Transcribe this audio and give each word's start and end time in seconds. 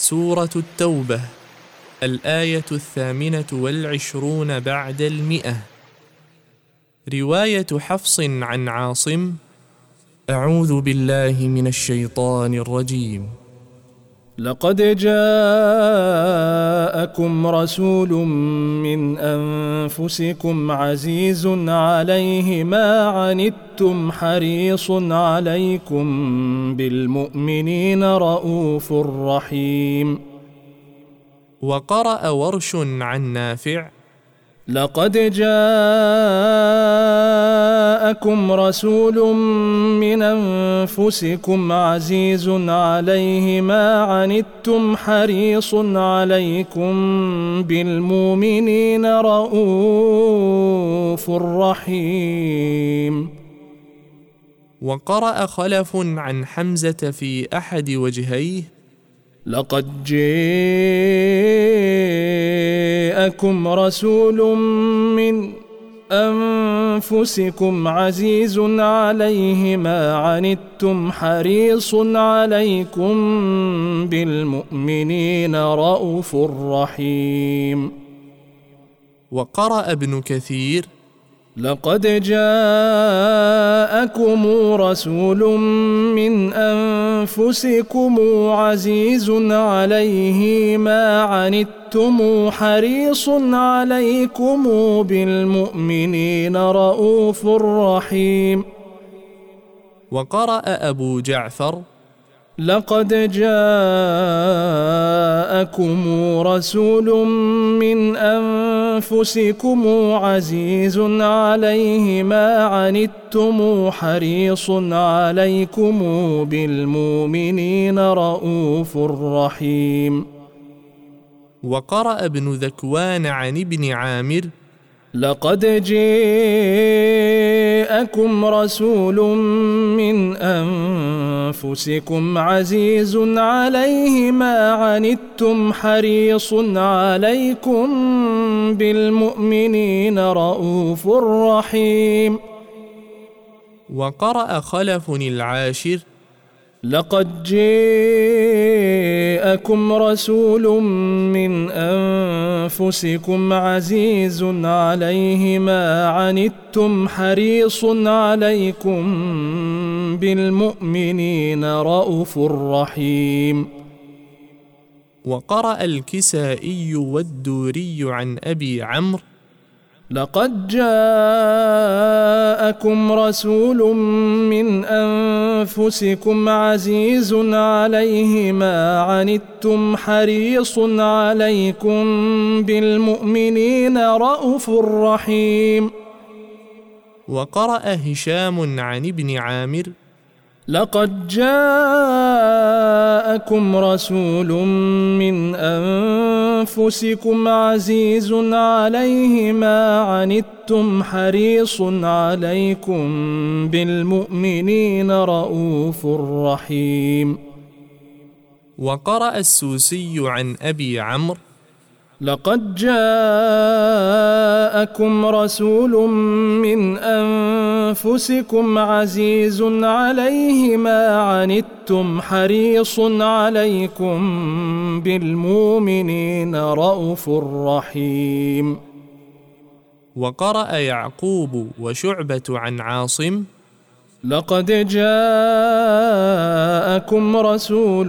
سورة 0.00 0.50
التوبة 0.56 1.20
الآية 2.02 2.64
الثامنة 2.72 3.46
والعشرون 3.52 4.60
بعد 4.60 5.00
المئة. 5.00 5.56
رواية 7.14 7.66
حفص 7.78 8.20
عن 8.20 8.68
عاصم 8.68 9.34
أعوذ 10.30 10.80
بالله 10.80 11.48
من 11.48 11.66
الشيطان 11.66 12.54
الرجيم. 12.54 13.39
لقد 14.40 14.96
جاءكم 14.96 16.26
رسول 17.46 18.08
من 18.08 19.18
أنفسكم 19.18 20.70
عزيز 20.70 21.46
عليه 21.68 22.64
ما 22.64 23.04
عنتم 23.04 24.12
حريص 24.12 24.90
عليكم 25.10 26.06
بالمؤمنين 26.76 28.04
رءوف 28.04 28.92
رحيم. 28.92 30.18
وقرأ 31.62 32.28
ورش 32.28 32.76
عن 33.00 33.32
نافع 33.32 33.99
لقد 34.70 35.12
جاءكم 35.12 35.52
رسول 38.52 39.36
من 40.00 40.22
أنفسكم 40.22 41.72
عزيز 41.72 42.48
عليه 42.68 43.60
ما 43.60 44.02
عنتم 44.02 44.96
حريص 44.96 45.74
عليكم 45.94 46.92
بالمؤمنين 47.62 49.06
رءوف 49.06 50.10
رحيم. 51.30 53.28
وقرأ 54.82 55.46
خلف 55.46 55.96
عن 55.96 56.46
حمزة 56.46 57.10
في 57.10 57.48
أحد 57.56 57.90
وجهيه 57.90 58.79
لقد 59.46 60.04
جاءكم 63.20 63.68
رسول 63.68 64.58
من 65.16 65.52
أنفسكم 66.12 67.88
عزيز 67.88 68.58
عليه 68.78 69.76
ما 69.76 70.14
عنتم 70.14 71.12
حريص 71.12 71.94
عليكم 72.14 73.12
بالمؤمنين 74.06 75.56
رءوف 75.56 76.36
رحيم. 76.60 77.92
وقرأ 79.30 79.92
ابن 79.92 80.20
كثير 80.20 80.99
لقد 81.56 82.22
جاءكم 82.22 83.26
رسول 84.74 85.38
من 86.14 86.52
أنفسكم 86.52 88.20
عزيز 88.50 89.30
عليه 89.50 90.76
ما 90.76 91.22
عنتم 91.22 92.50
حريص 92.50 93.28
عليكم 93.52 94.62
بالمؤمنين 95.02 96.56
رءوف 96.56 97.46
رحيم. 97.46 98.64
وقرأ 100.10 100.62
أبو 100.64 101.20
جعفر 101.20 101.82
لقد 102.58 103.30
جاءكم 103.32 105.09
رسول 106.42 107.26
من 107.78 108.16
أنفسكم 108.16 109.88
عزيز 110.14 110.98
عليه 111.20 112.22
ما 112.22 112.64
عنتم 112.64 113.90
حريص 113.90 114.70
عليكم 114.92 115.98
بالمؤمنين 116.44 117.98
رءوف 117.98 118.96
رحيم. 119.22 120.26
وقرأ 121.62 122.24
ابن 122.24 122.52
ذكوان 122.52 123.26
عن 123.26 123.56
ابن 123.56 123.90
عامر 123.90 124.40
لقد 125.14 125.82
جاءكم 128.00 128.44
رسول 128.44 129.36
من 129.96 130.29
أنفسكم 131.64 132.38
عزيز 132.38 133.16
عليه 133.36 134.30
ما 134.30 134.72
عنتم 134.72 135.72
حريص 135.72 136.54
عليكم 136.76 137.86
بالمؤمنين 138.74 140.18
رءوف 140.18 141.08
رحيم. 141.08 142.38
وقرأ 143.94 144.60
خلف 144.60 145.10
العاشر. 145.10 145.98
لقد 146.84 147.42
جاءكم 147.42 147.62
رسول 149.92 150.82
من 151.32 151.70
أنفسكم 151.70 153.52
عزيز 153.52 154.42
عليه 154.64 155.58
ما 155.58 156.06
عنتم 156.08 157.08
حريص 157.08 157.84
عليكم 158.06 159.06
بالمؤمنين 160.16 161.64
رءوف 161.64 162.38
رحيم. 162.48 163.68
وقرأ 165.24 165.84
الكسائي 165.84 166.94
والدوري 166.94 167.98
عن 168.00 168.38
أبي 168.44 168.82
عمرو 168.82 169.20
لقد 170.10 170.68
جاءكم 170.68 170.92
رسول 173.12 173.96
من 174.50 174.84
أنفسكم 174.84 176.48
عزيز 176.48 177.34
عليه 177.52 178.52
ما 178.52 179.00
عنتم 179.00 179.96
حريص 179.96 180.78
عليكم 180.98 182.02
بالمؤمنين 182.62 183.98
رءوف 183.98 184.70
رحيم. 184.80 185.90
وقرأ 187.28 187.80
هشام 187.84 188.80
عن 188.80 189.06
ابن 189.06 189.36
عامر 189.36 189.92
لقد 190.70 191.28
جاءكم 191.28 191.56
رسول 193.76 194.48
من 195.18 195.54
أنفسكم 195.54 197.48
عزيز 197.48 198.32
عليه 198.52 199.52
ما 199.52 200.00
عنتم 200.00 201.02
حريص 201.02 201.82
عليكم 202.02 203.02
بالمؤمنين 203.68 205.10
رءوف 205.10 206.06
رحيم. 206.46 207.38
وقرأ 208.78 209.36
السوسي 209.36 210.14
عن 210.18 210.56
أبي 210.62 211.00
عمرو 211.00 211.36
لقد 212.20 212.74
جاءكم 214.80 215.26
رسول 215.26 216.10
من 216.64 216.98
أنفسكم 216.98 218.78
عزيز 218.78 219.62
عليه 219.82 220.76
ما 220.76 221.06
عنتم 221.16 222.20
حريص 222.20 223.00
عليكم 223.20 224.20
بالمؤمنين 225.00 226.56
رءوف 226.56 227.28
رحيم. 227.68 228.76
وقرأ 230.16 230.72
يعقوب 230.72 231.68
وشعبة 231.80 232.42
عن 232.48 232.80
عاصم 232.80 233.44
لقد 234.24 234.88
جاءكم 234.88 235.06
رسول 237.36 238.08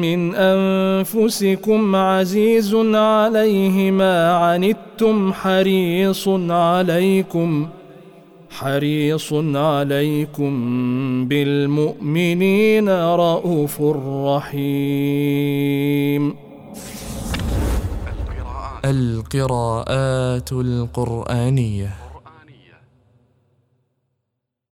من 0.00 0.34
أنفسكم 0.34 1.96
عزيز 1.96 2.74
عليه 2.94 3.90
ما 3.90 4.32
عنتم 4.32 5.32
حريص 5.32 6.28
عليكم 6.50 7.68
حريص 8.50 9.32
عليكم 9.54 10.52
بالمؤمنين 11.28 12.88
رءوف 12.88 13.82
رحيم. 14.26 16.34
القراءات 18.84 20.52
القرآنية. 20.52 22.09